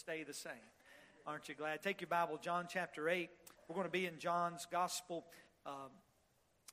[0.00, 0.52] stay the same.
[1.26, 1.82] Aren't you glad?
[1.82, 3.28] Take your Bible, John chapter 8.
[3.68, 5.26] We're going to be in John's Gospel
[5.66, 5.90] um,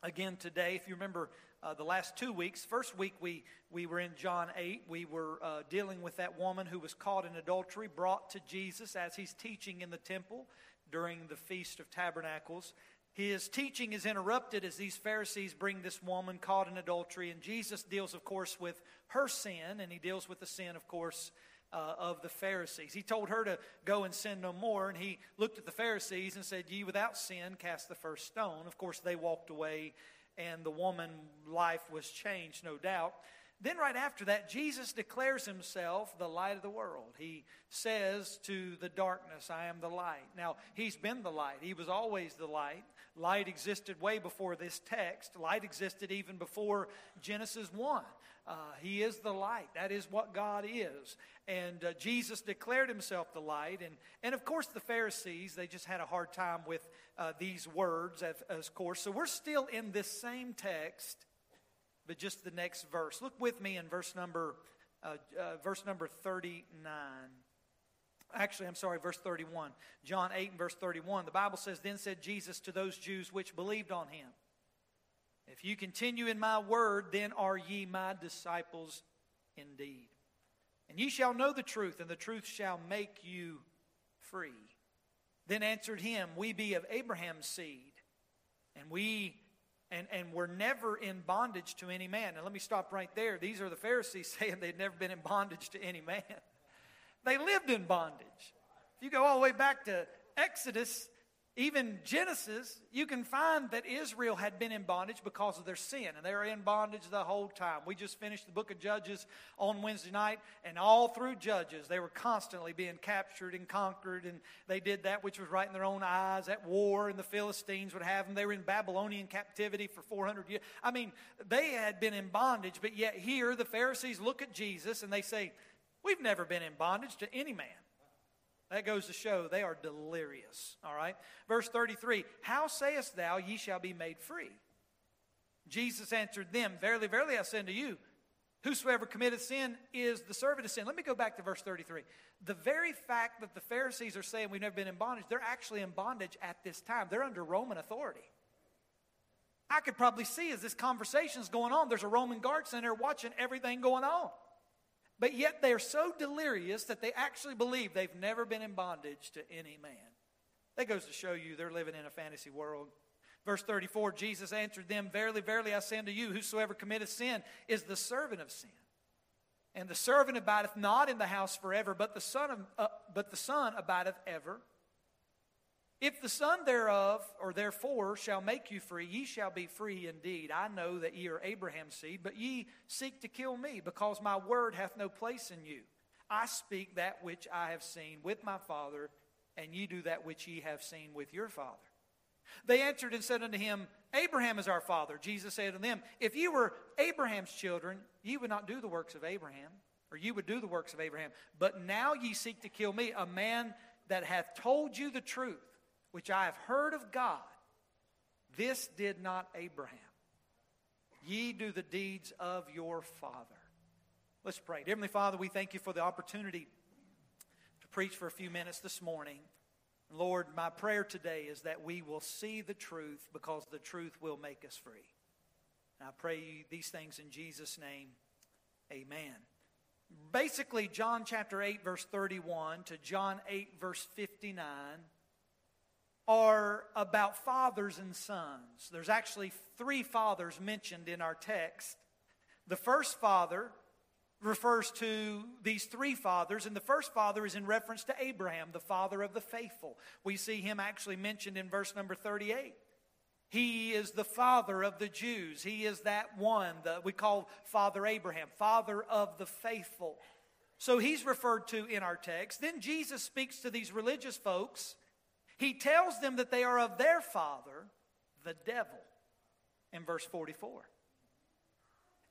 [0.01, 0.75] again today.
[0.75, 1.29] If you remember
[1.61, 4.83] uh, the last two weeks, first week we, we were in John 8.
[4.87, 8.95] We were uh, dealing with that woman who was caught in adultery, brought to Jesus
[8.95, 10.45] as he's teaching in the temple
[10.89, 12.71] during the Feast of Tabernacles.
[13.11, 17.83] His teaching is interrupted as these Pharisees bring this woman caught in adultery, and Jesus
[17.83, 21.31] deals, of course, with her sin, and he deals with the sin, of course,
[21.73, 22.93] uh, of the Pharisees.
[22.93, 26.35] He told her to go and sin no more, and he looked at the Pharisees
[26.35, 28.65] and said, Ye without sin cast the first stone.
[28.65, 29.93] Of course, they walked away,
[30.37, 31.11] and the woman's
[31.47, 33.13] life was changed, no doubt.
[33.59, 37.15] Then, right after that, Jesus declares himself the light of the world.
[37.17, 40.27] He says to the darkness, I am the light.
[40.37, 42.83] Now, he's been the light, he was always the light.
[43.15, 46.87] Light existed way before this text, light existed even before
[47.19, 48.03] Genesis 1.
[48.47, 49.67] Uh, he is the light.
[49.75, 51.17] That is what God is.
[51.47, 53.81] And uh, Jesus declared himself the light.
[53.83, 56.87] And, and of course, the Pharisees, they just had a hard time with
[57.17, 59.01] uh, these words, of, of course.
[59.01, 61.25] So we're still in this same text,
[62.05, 63.21] but just the next verse.
[63.21, 64.55] Look with me in verse number,
[65.03, 66.63] uh, uh, verse number 39.
[68.33, 69.71] Actually, I'm sorry, verse 31.
[70.05, 71.25] John 8 and verse 31.
[71.25, 74.27] The Bible says, Then said Jesus to those Jews which believed on him.
[75.47, 79.03] If you continue in my word, then are ye my disciples
[79.55, 80.09] indeed.
[80.89, 83.59] And ye shall know the truth, and the truth shall make you
[84.19, 84.51] free.
[85.47, 87.93] Then answered him, We be of Abraham's seed,
[88.75, 89.35] and we
[89.89, 92.33] and, and we're never in bondage to any man.
[92.35, 93.37] And let me stop right there.
[93.37, 96.23] These are the Pharisees saying they'd never been in bondage to any man.
[97.25, 98.53] They lived in bondage.
[98.97, 101.07] If you go all the way back to Exodus,
[101.59, 106.09] even Genesis, you can find that Israel had been in bondage because of their sin,
[106.15, 107.79] and they were in bondage the whole time.
[107.83, 109.25] We just finished the book of Judges
[109.57, 114.39] on Wednesday night, and all through Judges, they were constantly being captured and conquered, and
[114.67, 117.91] they did that which was right in their own eyes at war, and the Philistines
[117.95, 118.35] would have them.
[118.35, 120.61] They were in Babylonian captivity for 400 years.
[120.83, 121.11] I mean,
[121.49, 125.23] they had been in bondage, but yet here the Pharisees look at Jesus and they
[125.23, 125.53] say,
[126.03, 127.67] We've never been in bondage to any man.
[128.69, 130.75] That goes to show they are delirious.
[130.83, 131.15] All right?
[131.47, 134.51] Verse 33 How sayest thou, ye shall be made free?
[135.67, 137.97] Jesus answered them, Verily, verily, I say unto you,
[138.63, 140.85] whosoever committeth sin is the servant of sin.
[140.85, 142.01] Let me go back to verse 33.
[142.45, 145.81] The very fact that the Pharisees are saying we've never been in bondage, they're actually
[145.81, 147.07] in bondage at this time.
[147.09, 148.21] They're under Roman authority.
[149.69, 152.93] I could probably see as this conversation is going on, there's a Roman guard center
[152.93, 154.29] watching everything going on.
[155.19, 159.31] But yet they are so delirious that they actually believe they've never been in bondage
[159.33, 159.91] to any man.
[160.75, 162.89] That goes to show you they're living in a fantasy world.
[163.45, 167.83] Verse 34 Jesus answered them, Verily, verily, I say unto you, whosoever committeth sin is
[167.83, 168.69] the servant of sin.
[169.73, 173.31] And the servant abideth not in the house forever, but the son, of, uh, but
[173.31, 174.59] the son abideth ever.
[175.99, 180.51] If the Son thereof, or therefore, shall make you free, ye shall be free indeed.
[180.51, 184.37] I know that ye are Abraham's seed, but ye seek to kill me, because my
[184.37, 185.81] word hath no place in you.
[186.29, 189.09] I speak that which I have seen with my Father,
[189.55, 191.77] and ye do that which ye have seen with your Father.
[192.65, 195.19] They answered and said unto him, Abraham is our father.
[195.21, 199.15] Jesus said unto them, If ye were Abraham's children, ye would not do the works
[199.15, 199.71] of Abraham,
[200.11, 201.31] or ye would do the works of Abraham.
[201.59, 203.73] But now ye seek to kill me, a man
[204.07, 205.59] that hath told you the truth
[206.17, 207.37] which I have heard of God,
[208.57, 209.99] this did not Abraham.
[211.23, 213.61] Ye do the deeds of your father.
[214.43, 214.81] Let's pray.
[214.87, 216.67] Heavenly Father, we thank you for the opportunity
[217.81, 219.37] to preach for a few minutes this morning.
[220.11, 224.37] Lord, my prayer today is that we will see the truth because the truth will
[224.37, 225.13] make us free.
[225.99, 228.07] And I pray you these things in Jesus' name.
[228.91, 229.35] Amen.
[230.31, 234.65] Basically, John chapter 8, verse 31 to John 8, verse 59
[236.27, 238.89] are about fathers and sons.
[238.91, 241.97] There's actually three fathers mentioned in our text.
[242.67, 243.71] The first father
[244.41, 248.79] refers to these three fathers, and the first father is in reference to Abraham, the
[248.79, 249.97] father of the faithful.
[250.23, 252.73] We see him actually mentioned in verse number 38.
[253.49, 255.63] He is the father of the Jews.
[255.63, 260.17] He is that one that we call Father Abraham, father of the faithful.
[260.77, 262.59] So he's referred to in our text.
[262.59, 264.95] Then Jesus speaks to these religious folks
[265.57, 267.87] he tells them that they are of their father,
[268.43, 268.99] the devil,
[269.91, 270.83] in verse 44.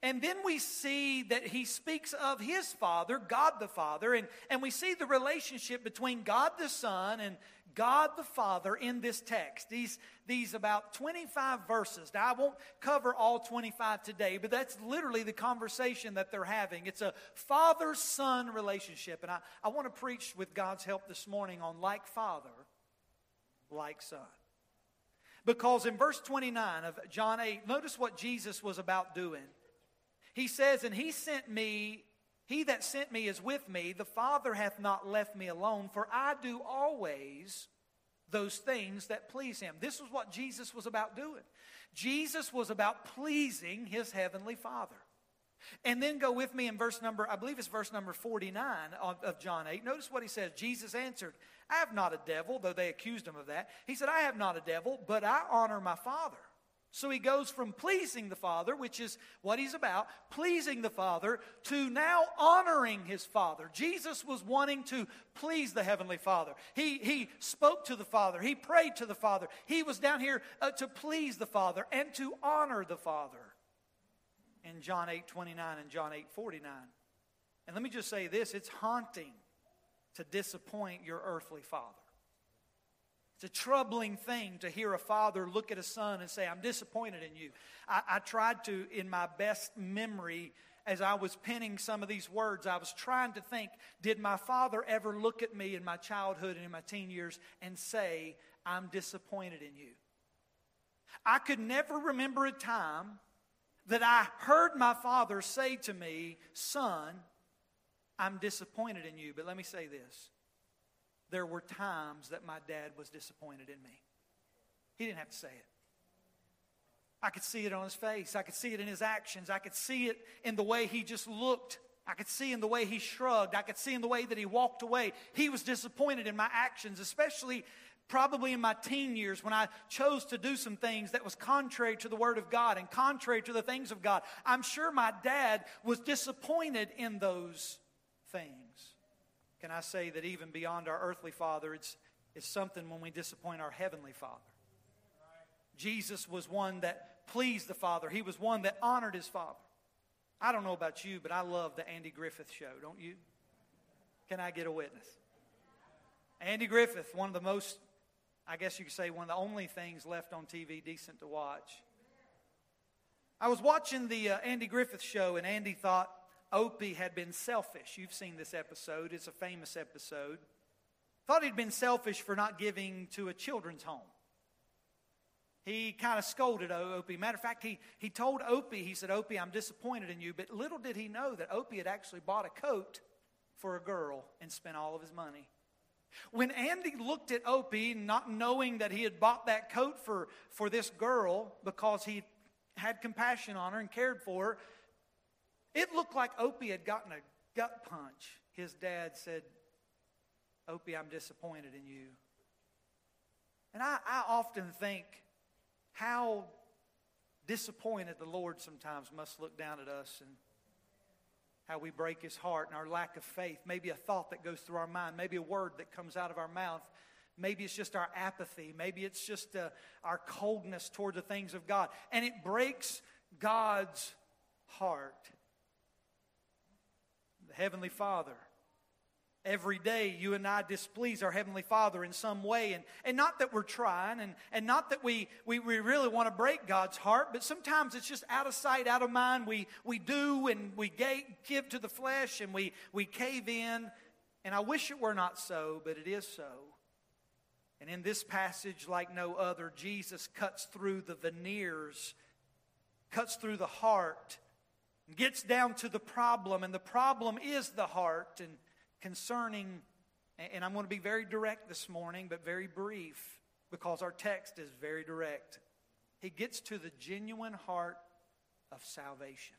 [0.03, 4.63] And then we see that he speaks of his Father, God the Father, and, and
[4.63, 7.37] we see the relationship between God the Son and
[7.75, 9.69] God the Father in this text.
[9.69, 12.11] These, these about 25 verses.
[12.13, 16.87] Now, I won't cover all 25 today, but that's literally the conversation that they're having.
[16.87, 19.23] It's a father son relationship.
[19.23, 22.51] And I, I want to preach with God's help this morning on like father,
[23.71, 24.19] like son.
[25.45, 29.45] Because in verse 29 of John 8, notice what Jesus was about doing.
[30.35, 32.05] He says, And he sent me,
[32.47, 33.93] he that sent me is with me.
[33.93, 37.69] The Father hath not left me alone, for I do always
[38.31, 39.77] those things that please him.
[39.81, 41.43] This was what Jesus was about doing.
[41.95, 44.97] Jesus was about pleasing his heavenly Father.
[45.85, 48.65] And then go with me in verse number, I believe it's verse number 49
[49.03, 49.85] of, of, John 8.
[49.85, 50.53] Notice what he says.
[50.57, 51.35] Jesus answered,
[51.71, 53.69] I have not a devil, though they accused him of that.
[53.87, 56.37] He said, I have not a devil, but I honor my Father.
[56.93, 61.41] So he goes from pleasing the Father, which is what he's about, pleasing the Father,
[61.65, 63.69] to now honoring his Father.
[63.75, 66.55] Jesus was wanting to please the Heavenly Father.
[66.75, 69.49] He, he spoke to the Father, he prayed to the Father.
[69.67, 73.46] He was down here uh, to please the Father and to honor the Father
[74.67, 76.71] in John 8 29 and John 8 49.
[77.67, 79.33] And let me just say this it's haunting
[80.15, 81.95] to disappoint your earthly father.
[83.37, 86.61] It's a troubling thing to hear a father look at a son and say, I'm
[86.63, 87.51] disappointed in you.
[87.87, 90.55] I, I, tried to, in my best memory,
[90.87, 93.71] as I was penning some of these words, I was trying to think,
[94.01, 97.39] did my father ever look at me in my childhood and in my teen years
[97.61, 99.91] and say, I'm disappointed in you?
[101.27, 103.19] I could never remember a time
[103.89, 107.15] that I heard my father say to me, Son,
[108.19, 109.33] I'm disappointed in you.
[109.35, 110.31] But let me say this
[111.31, 114.01] there were times that my dad was disappointed in me.
[114.97, 115.67] He didn't have to say it.
[117.23, 118.37] I could see it on his face.
[118.37, 119.51] I could see it in his actions.
[119.51, 121.79] I could see it in the way he just looked.
[122.07, 123.55] I could see in the way he shrugged.
[123.55, 125.13] I could see in the way that he walked away.
[125.33, 127.65] He was disappointed in my actions, especially
[128.09, 131.97] probably in my teen years when I chose to do some things that was contrary
[131.99, 134.23] to the Word of God and contrary to the things of God.
[134.45, 137.79] I'm sure my dad was disappointed in those
[138.31, 138.95] things.
[139.61, 141.97] Can I say that even beyond our earthly father, it's,
[142.35, 144.43] it's something when we disappoint our heavenly father?
[145.77, 148.09] Jesus was one that pleased the Father.
[148.09, 149.59] He was one that honored his Father.
[150.41, 153.15] I don't know about you, but I love the Andy Griffith show, don't you?
[154.29, 155.05] Can I get a witness?
[156.41, 157.79] Andy Griffith, one of the most
[158.49, 161.27] I guess you could say one of the only things left on TV decent to
[161.27, 161.83] watch.
[163.41, 166.09] I was watching the uh, Andy Griffith show, and Andy thought
[166.53, 167.99] Opie had been selfish.
[167.99, 170.39] You've seen this episode, it's a famous episode.
[171.27, 174.07] Thought he'd been selfish for not giving to a children's home.
[175.65, 177.17] He kind of scolded Opie.
[177.17, 180.33] Matter of fact, he, he told Opie, he said, Opie, I'm disappointed in you.
[180.33, 183.01] But little did he know that Opie had actually bought a coat
[183.57, 185.49] for a girl and spent all of his money.
[186.31, 190.69] When Andy looked at Opie, not knowing that he had bought that coat for, for
[190.71, 192.23] this girl because he
[192.77, 194.59] had compassion on her and cared for her,
[195.75, 197.17] it looked like Opie had gotten a
[197.57, 198.41] gut punch.
[198.53, 199.43] His dad said,
[200.69, 202.07] Opie, I'm disappointed in you.
[203.75, 205.05] And I, I often think
[205.93, 206.45] how
[207.47, 210.31] disappointed the Lord sometimes must look down at us and
[211.69, 213.59] how we break his heart and our lack of faith.
[213.67, 216.39] Maybe a thought that goes through our mind, maybe a word that comes out of
[216.39, 216.83] our mouth.
[217.39, 218.75] Maybe it's just our apathy.
[218.77, 219.69] Maybe it's just uh,
[220.03, 221.91] our coldness toward the things of God.
[222.11, 223.03] And it breaks
[223.39, 224.15] God's
[224.65, 225.31] heart.
[227.49, 228.37] The Heavenly Father
[229.47, 232.73] Every day, you and I displease our Heavenly Father in some way.
[232.73, 236.27] And, and not that we're trying, and, and not that we, we, we really want
[236.27, 239.47] to break God's heart, but sometimes it's just out of sight, out of mind.
[239.47, 240.93] We, we do, and we
[241.47, 243.89] give to the flesh, and we, we cave in.
[244.45, 246.51] And I wish it were not so, but it is so.
[247.81, 252.15] And in this passage, like no other, Jesus cuts through the veneers,
[253.13, 254.39] cuts through the heart,
[255.15, 256.65] gets down to the problem.
[256.65, 258.41] And the problem is the heart.
[258.41, 258.57] And
[259.01, 259.81] concerning,
[260.39, 263.39] and I'm going to be very direct this morning, but very brief
[263.71, 265.61] because our text is very direct.
[266.21, 267.99] He gets to the genuine heart
[268.73, 269.57] of salvation.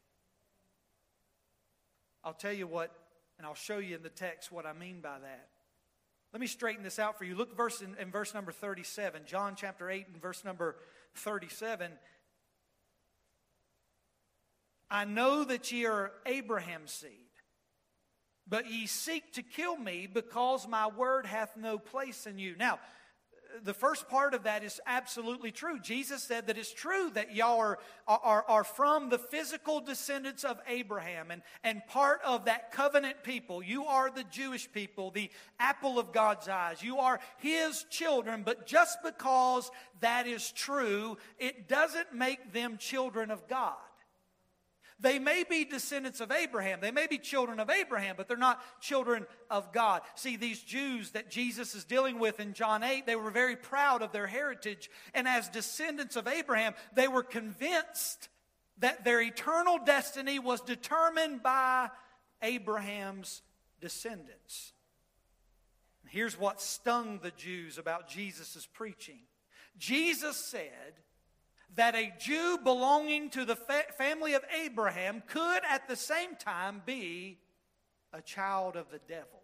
[2.24, 2.92] I'll tell you what,
[3.38, 5.50] and I'll show you in the text what I mean by that.
[6.34, 7.36] Let me straighten this out for you.
[7.36, 10.76] Look verse in, in verse number 37, John chapter 8 and verse number
[11.16, 11.92] 37.
[14.90, 17.27] I know that ye are Abraham's seed.
[18.50, 22.56] But ye seek to kill me because my word hath no place in you.
[22.58, 22.80] Now,
[23.64, 25.80] the first part of that is absolutely true.
[25.80, 30.60] Jesus said that it's true that y'all are, are, are from the physical descendants of
[30.68, 33.64] Abraham and, and part of that covenant people.
[33.64, 36.84] You are the Jewish people, the apple of God's eyes.
[36.84, 43.32] You are his children, but just because that is true, it doesn't make them children
[43.32, 43.76] of God.
[45.00, 48.62] They may be descendants of Abraham, they may be children of Abraham, but they're not
[48.82, 50.02] children of God.
[50.16, 54.02] See, these Jews that Jesus is dealing with in John 8, they were very proud
[54.02, 54.90] of their heritage.
[55.14, 58.30] And as descendants of Abraham, they were convinced
[58.80, 61.90] that their eternal destiny was determined by
[62.42, 63.42] Abraham's
[63.82, 64.74] descendants.
[66.10, 69.20] Here's what stung the Jews about Jesus' preaching
[69.78, 70.94] Jesus said,
[71.76, 76.82] that a Jew belonging to the fa- family of Abraham could at the same time
[76.86, 77.38] be
[78.14, 79.42] a child of the devil.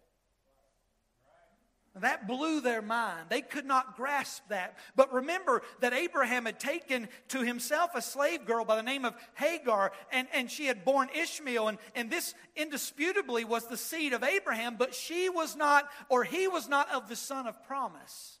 [2.00, 3.26] That blew their mind.
[3.28, 4.76] They could not grasp that.
[4.96, 9.14] But remember that Abraham had taken to himself a slave girl by the name of
[9.34, 11.68] Hagar, and, and she had born Ishmael.
[11.68, 16.48] And, and this indisputably was the seed of Abraham, but she was not, or he
[16.48, 18.40] was not of the son of promise.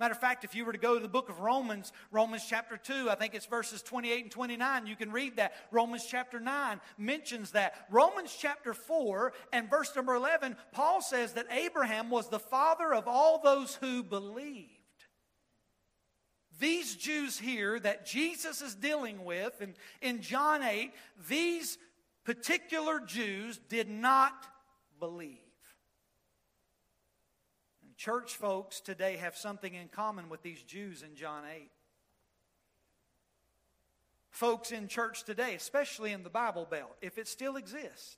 [0.00, 2.76] Matter of fact, if you were to go to the book of Romans, Romans chapter
[2.76, 5.52] 2, I think it's verses 28 and 29, you can read that.
[5.70, 7.74] Romans chapter 9 mentions that.
[7.90, 13.06] Romans chapter 4 and verse number 11, Paul says that Abraham was the father of
[13.06, 14.70] all those who believed.
[16.58, 20.92] These Jews here that Jesus is dealing with in, in John 8,
[21.28, 21.78] these
[22.24, 24.46] particular Jews did not
[25.00, 25.41] believe.
[28.02, 31.70] Church folks today have something in common with these Jews in John 8.
[34.28, 38.16] Folks in church today, especially in the Bible Belt, if it still exists,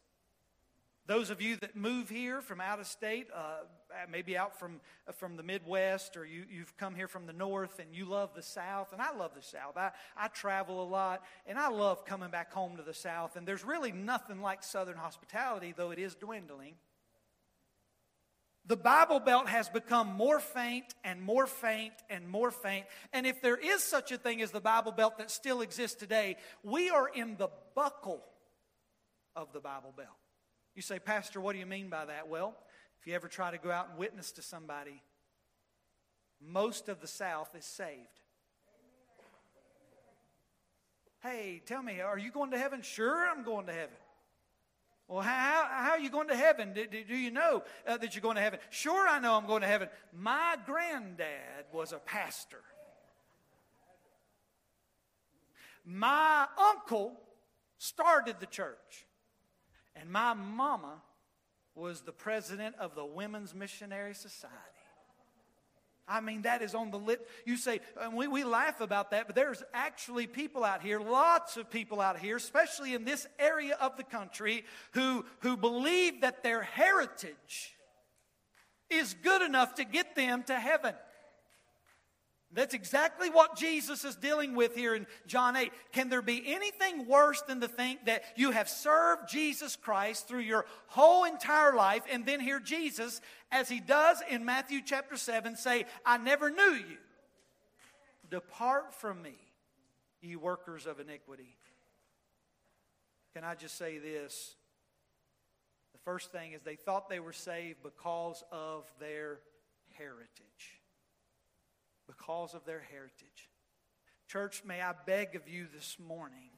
[1.07, 3.65] those of you that move here from out of state, uh,
[4.11, 7.79] maybe out from, uh, from the Midwest, or you, you've come here from the North
[7.79, 9.77] and you love the South, and I love the South.
[9.77, 13.37] I, I travel a lot, and I love coming back home to the South.
[13.37, 16.77] And there's really nothing like Southern hospitality, though it is dwindling.
[18.67, 22.87] The Bible Belt has become more faint and more faint and more faint.
[23.13, 26.37] And if there is such a thing as the Bible Belt that still exists today,
[26.63, 28.25] we are in the buckle
[29.37, 30.09] of the Bible Belt.
[30.75, 32.29] You say, Pastor, what do you mean by that?
[32.29, 32.55] Well,
[33.01, 35.03] if you ever try to go out and witness to somebody,
[36.41, 38.21] most of the South is saved.
[41.23, 42.81] Hey, tell me, are you going to heaven?
[42.83, 43.97] Sure, I'm going to heaven.
[45.07, 46.73] Well, how, how are you going to heaven?
[46.73, 48.59] Do, do you know uh, that you're going to heaven?
[48.71, 49.89] Sure, I know I'm going to heaven.
[50.13, 52.63] My granddad was a pastor.
[55.85, 57.21] My uncle
[57.77, 59.07] started the church.
[59.97, 61.03] And my mama
[61.75, 64.55] was the president of the Women's Missionary Society.
[66.07, 67.29] I mean, that is on the lip.
[67.47, 71.57] You say, uh, we, we laugh about that, but there's actually people out here, lots
[71.57, 76.43] of people out here, especially in this area of the country, who, who believe that
[76.43, 77.75] their heritage
[78.91, 80.95] is good enough to get them to heaven.
[82.53, 85.73] That's exactly what Jesus is dealing with here in John 8.
[85.93, 90.41] Can there be anything worse than to think that you have served Jesus Christ through
[90.41, 93.21] your whole entire life and then hear Jesus,
[93.51, 96.99] as he does in Matthew chapter 7, say, I never knew you.
[98.31, 99.35] Depart from me,
[100.21, 101.57] ye workers of iniquity.
[103.35, 104.55] Can I just say this?
[105.93, 109.41] The first thing is they thought they were saved because of their
[109.93, 110.81] heritage
[112.17, 113.51] because of their heritage.
[114.29, 116.51] Church, may I beg of you this morning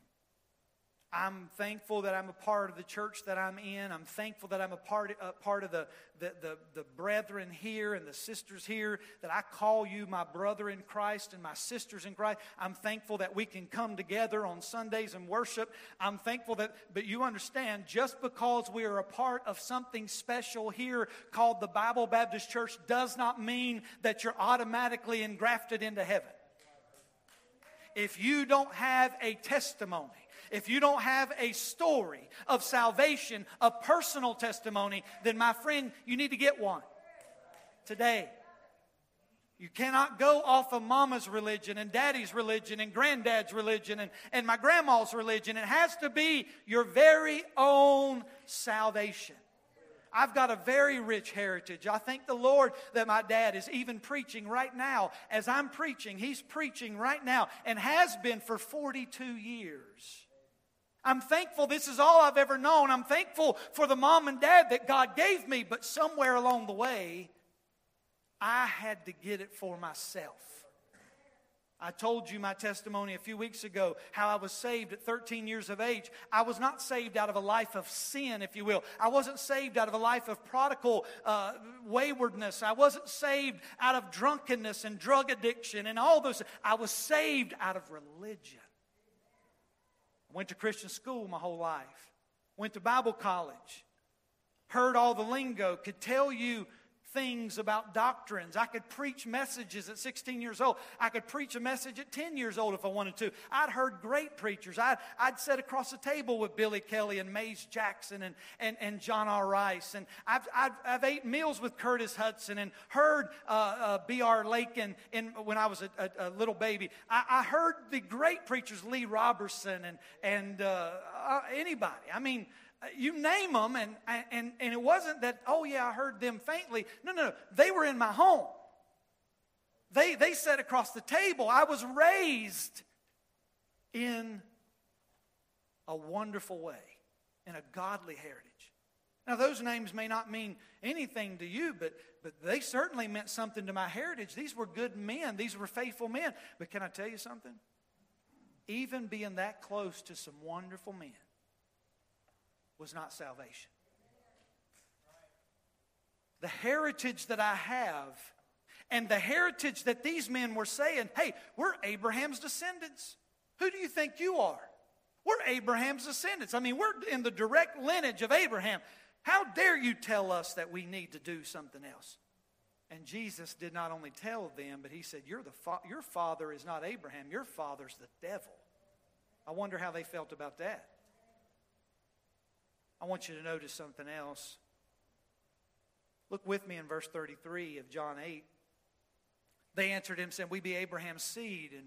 [1.17, 3.91] I'm thankful that I'm a part of the church that I'm in.
[3.91, 5.87] I'm thankful that I'm a part, a part of the,
[6.19, 10.69] the, the, the, brethren here and the sisters here, that I call you my brother
[10.69, 12.41] in Christ and my sisters in Christ.
[12.59, 15.73] I'm thankful that we can come together on Sundays and worship.
[15.99, 20.69] I'm thankful that, but you understand, just because we are a part of something special
[20.69, 26.29] here called the Bible Baptist Church does not mean that you're automatically engrafted into heaven.
[27.95, 30.11] If you don't have a testimony,
[30.51, 36.17] if you don't have a story of salvation, a personal testimony, then my friend, you
[36.17, 36.83] need to get one
[37.85, 38.29] today.
[39.59, 44.47] You cannot go off of mama's religion and daddy's religion and granddad's religion and, and
[44.47, 45.57] my grandma's religion.
[45.57, 49.37] It has to be your very own salvation.
[50.13, 51.87] I've got a very rich heritage.
[51.87, 55.11] I thank the Lord that my dad is even preaching right now.
[55.31, 60.26] As I'm preaching, he's preaching right now and has been for 42 years.
[61.07, 62.91] I'm thankful this is all I've ever known.
[62.91, 66.73] I'm thankful for the mom and dad that God gave me, but somewhere along the
[66.73, 67.31] way,
[68.41, 70.35] I had to get it for myself.
[71.79, 75.47] I told you my testimony a few weeks ago how I was saved at 13
[75.47, 76.11] years of age.
[76.33, 78.83] I was not saved out of a life of sin, if you will.
[78.99, 81.53] I wasn't saved out of a life of prodigal uh,
[81.87, 82.63] waywardness.
[82.63, 86.43] I wasn't saved out of drunkenness and drug addiction and all those.
[86.65, 88.59] I was saved out of religion.
[90.37, 92.13] Went to Christian school my whole life,
[92.59, 93.87] went to Bible college,
[94.67, 96.67] heard all the lingo, could tell you
[97.17, 98.59] things about doctrines.
[98.59, 100.77] I could preach messages at 16 years old.
[101.01, 103.31] I could preach a message at 10 years old if I wanted to.
[103.51, 104.79] I'd heard great preachers.
[104.79, 109.01] I'd, I'd sat across the table with Billy Kelly and Mays Jackson and, and, and
[109.01, 109.49] John R.
[109.49, 109.95] Rice.
[109.95, 114.45] And I've, I've, I've ate meals with Curtis Hutson and heard uh, uh, B.R.
[114.45, 116.91] Lakin in, when I was a, a, a little baby.
[117.09, 120.91] I, I, heard the great preachers, Lee Roberson and, and uh,
[121.27, 121.95] uh anybody.
[122.13, 122.45] I mean,
[122.83, 123.97] Uh, you name them, and,
[124.31, 126.87] and, and it wasn't that, oh, yeah, I heard them faintly.
[127.05, 127.33] No, no, no.
[127.55, 128.47] They were in my home.
[129.93, 131.49] They, they sat across the table.
[131.49, 132.83] I was raised
[133.95, 134.43] in
[135.89, 136.75] a wonderful way,
[137.47, 138.43] in a godly heritage.
[139.27, 143.67] Now, those names may not mean anything to you, but, but they certainly meant something
[143.67, 144.35] to my heritage.
[144.35, 146.35] These were good men, these were faithful men.
[146.59, 147.55] But can I tell you something?
[148.69, 151.13] Even being that close to some wonderful men,
[152.79, 153.71] was not salvation.
[156.41, 158.19] The heritage that I have
[158.91, 163.17] and the heritage that these men were saying, hey, we're Abraham's descendants.
[163.59, 164.61] Who do you think you are?
[165.25, 166.55] We're Abraham's descendants.
[166.55, 168.81] I mean, we're in the direct lineage of Abraham.
[169.23, 172.19] How dare you tell us that we need to do something else?
[172.91, 176.53] And Jesus did not only tell them, but he said, You're the fa- Your father
[176.53, 178.53] is not Abraham, your father's the devil.
[179.47, 180.87] I wonder how they felt about that.
[183.01, 184.57] I want you to notice something else.
[186.31, 188.45] Look with me in verse 33 of John 8.
[189.75, 191.87] They answered him, saying, We be Abraham's seed, and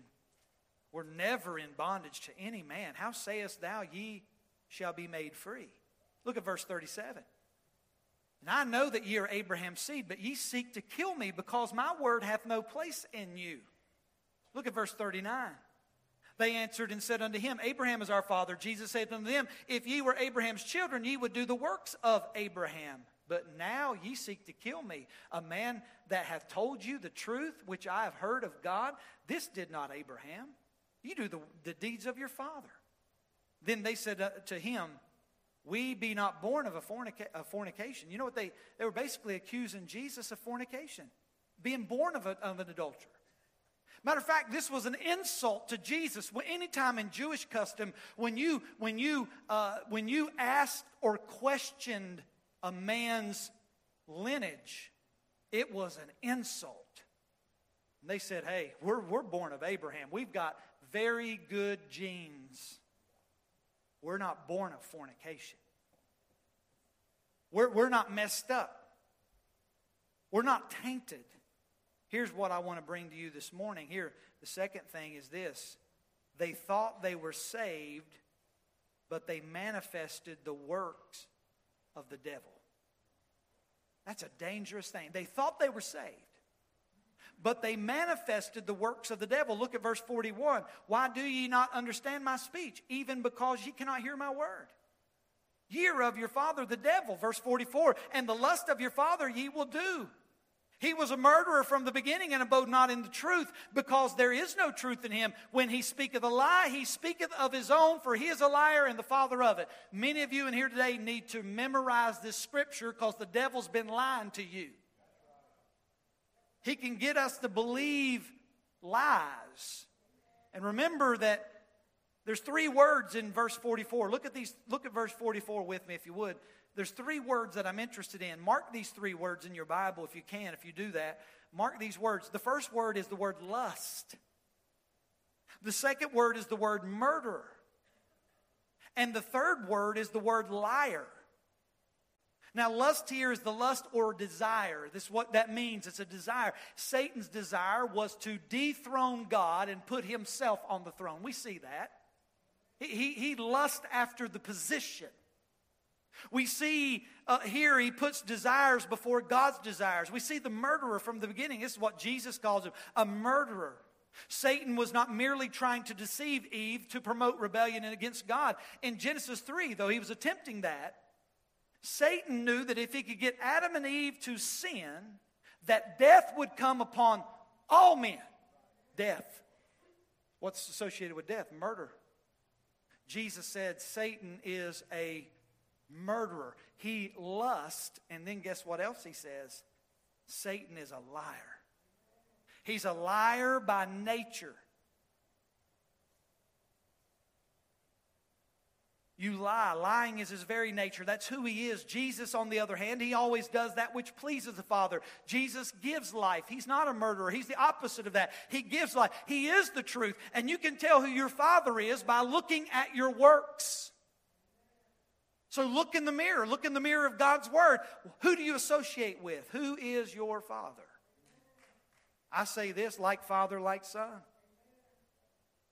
[0.92, 2.94] we're never in bondage to any man.
[2.96, 4.24] How sayest thou, ye
[4.68, 5.70] shall be made free?
[6.24, 7.24] Look at verse 37.
[8.42, 11.74] And I know that ye are Abraham's seed, but ye seek to kill me because
[11.74, 13.60] my word hath no place in you.
[14.54, 15.50] Look at verse 39.
[16.40, 18.56] They answered and said unto him, Abraham is our father.
[18.56, 22.26] Jesus said unto them, If ye were Abraham's children, ye would do the works of
[22.34, 23.02] Abraham.
[23.28, 27.62] But now ye seek to kill me, a man that hath told you the truth
[27.66, 28.94] which I have heard of God.
[29.28, 30.48] This did not Abraham.
[31.04, 32.72] You do the, the deeds of your father.
[33.62, 34.86] Then they said uh, to him,
[35.66, 38.12] We be not born of a, fornica- a fornication.
[38.12, 41.06] You know what they, they were basically accusing Jesus of fornication,
[41.62, 43.19] being born of, a, of an adulterer.
[44.04, 46.32] Matter of fact, this was an insult to Jesus.
[46.48, 52.22] Anytime in Jewish custom, when you when you uh, when you asked or questioned
[52.64, 53.52] a man's
[54.08, 54.92] lineage,
[55.52, 56.76] it was an insult.
[58.02, 60.08] And they said, "Hey, we're we're born of Abraham.
[60.12, 60.58] We've got
[60.92, 62.80] very good genes.
[64.02, 65.60] We're not born of fornication.
[67.52, 68.94] We're we're not messed up.
[70.32, 71.26] We're not tainted."
[72.10, 73.88] Here's what I want to bring to you this morning.
[73.90, 75.78] Here, the second thing is this
[76.38, 78.16] they thought they were saved,
[79.10, 81.28] but they manifested the works
[81.96, 82.52] of the devil.
[84.06, 85.10] That's a dangerous thing.
[85.14, 86.04] They thought they were saved,
[87.44, 89.56] but they manifested the works of the devil.
[89.58, 90.64] Look at verse 41.
[90.88, 94.68] Why do ye not understand my speech, even because ye cannot hear my word?
[95.70, 97.16] Year of your father, the devil.
[97.16, 97.96] Verse 44.
[98.14, 100.10] And the lust of your father ye will do.
[100.80, 104.32] He was a murderer from the beginning and abode not in the truth, because there
[104.32, 105.34] is no truth in him.
[105.52, 108.86] When he speaketh a lie, he speaketh of his own, for he is a liar
[108.86, 109.68] and the father of it.
[109.92, 113.88] Many of you in here today need to memorize this scripture because the devil's been
[113.88, 114.70] lying to you.
[116.62, 118.26] He can get us to believe
[118.82, 119.86] lies.
[120.54, 121.46] And remember that
[122.26, 124.12] there's three words in verse 44.
[124.12, 126.36] Look at these, look at verse 44 with me if you would.
[126.80, 128.40] There's three words that I'm interested in.
[128.40, 131.20] Mark these three words in your Bible if you can, if you do that.
[131.54, 132.30] Mark these words.
[132.30, 134.16] The first word is the word lust.
[135.62, 137.44] The second word is the word murder.
[138.96, 141.06] And the third word is the word liar.
[142.56, 144.88] Now, lust here is the lust or desire.
[144.94, 145.86] This is what that means.
[145.86, 146.54] It's a desire.
[146.78, 151.24] Satan's desire was to dethrone God and put himself on the throne.
[151.24, 151.92] We see that.
[152.80, 155.10] He, he, he lust after the position.
[156.32, 160.12] We see uh, here he puts desires before God's desires.
[160.12, 161.62] We see the murderer from the beginning.
[161.62, 163.76] This is what Jesus calls him a murderer.
[164.28, 168.56] Satan was not merely trying to deceive Eve to promote rebellion against God.
[168.82, 170.96] In Genesis 3, though he was attempting that,
[171.82, 175.20] Satan knew that if he could get Adam and Eve to sin,
[175.68, 177.24] that death would come upon
[177.70, 178.18] all men.
[178.98, 179.44] Death.
[180.40, 181.52] What's associated with death?
[181.58, 181.92] Murder.
[183.08, 185.28] Jesus said Satan is a
[185.90, 186.56] murderer.
[186.78, 189.64] He lusts, and then guess what else he says?
[190.28, 191.26] Satan is a liar.
[192.64, 194.56] He's a liar by nature.
[199.20, 199.74] You lie.
[199.74, 201.04] Lying is his very nature.
[201.04, 201.84] That's who he is.
[201.84, 205.02] Jesus, on the other hand, he always does that which pleases the Father.
[205.28, 206.46] Jesus gives life.
[206.48, 207.30] He's not a murderer.
[207.30, 208.32] He's the opposite of that.
[208.48, 209.12] He gives life.
[209.28, 210.16] He is the truth.
[210.34, 213.92] And you can tell who your Father is by looking at your works.
[215.50, 216.46] So look in the mirror.
[216.46, 217.80] Look in the mirror of God's Word.
[218.20, 219.50] Who do you associate with?
[219.52, 220.84] Who is your Father?
[222.32, 224.22] I say this like Father, like Son.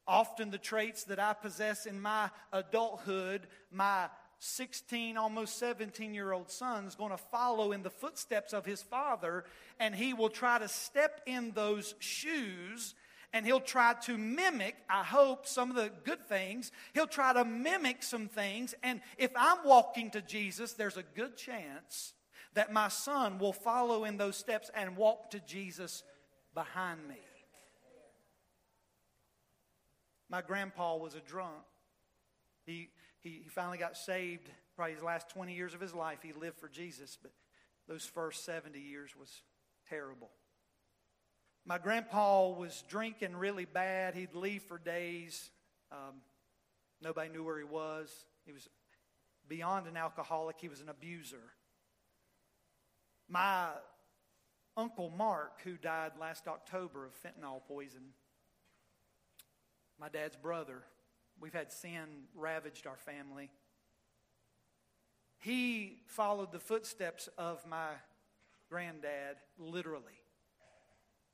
[0.07, 4.07] Often the traits that I possess in my adulthood, my
[4.39, 8.81] 16, almost 17 year old son is going to follow in the footsteps of his
[8.81, 9.45] father,
[9.79, 12.95] and he will try to step in those shoes
[13.33, 16.71] and he'll try to mimic, I hope, some of the good things.
[16.93, 18.73] He'll try to mimic some things.
[18.83, 22.13] And if I'm walking to Jesus, there's a good chance
[22.53, 26.03] that my son will follow in those steps and walk to Jesus
[26.53, 27.19] behind me.
[30.29, 31.63] My grandpa was a drunk.
[32.65, 32.89] He,
[33.21, 36.19] he, he finally got saved, probably his last 20 years of his life.
[36.21, 37.31] He lived for Jesus, but
[37.87, 39.41] those first 70 years was
[39.89, 40.29] terrible.
[41.67, 44.15] My grandpa was drinking really bad.
[44.15, 45.49] He'd leave for days.
[45.91, 46.21] Um,
[47.01, 48.09] nobody knew where he was.
[48.45, 48.69] He was
[49.49, 51.43] beyond an alcoholic, he was an abuser.
[53.27, 53.67] My
[54.77, 58.13] uncle Mark, who died last October of fentanyl poison,
[59.99, 60.83] my dad's brother.
[61.37, 63.49] We've had sin ravaged our family.
[65.39, 67.89] He followed the footsteps of my
[68.69, 70.13] granddad, literally.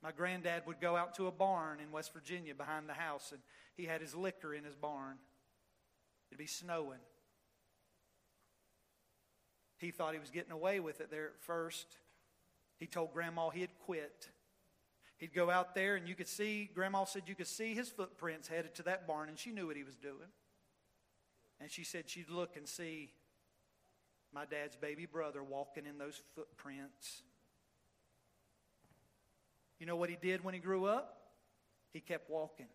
[0.04, 3.42] My granddad would go out to a barn in West Virginia behind the house, and
[3.76, 5.16] he had his liquor in his barn.
[6.30, 7.00] It'd be snowing.
[9.78, 11.88] He thought he was getting away with it there at first.
[12.78, 14.30] He told Grandma he had quit.
[15.18, 18.50] He'd go out there, and you could see, Grandma said you could see his footprints
[18.50, 20.32] headed to that barn, and she knew what he was doing.
[21.62, 23.14] And she said she'd look and see
[24.34, 27.22] my dad's baby brother walking in those footprints.
[29.84, 31.18] You know what he did when he grew up?
[31.92, 32.70] He kept walking.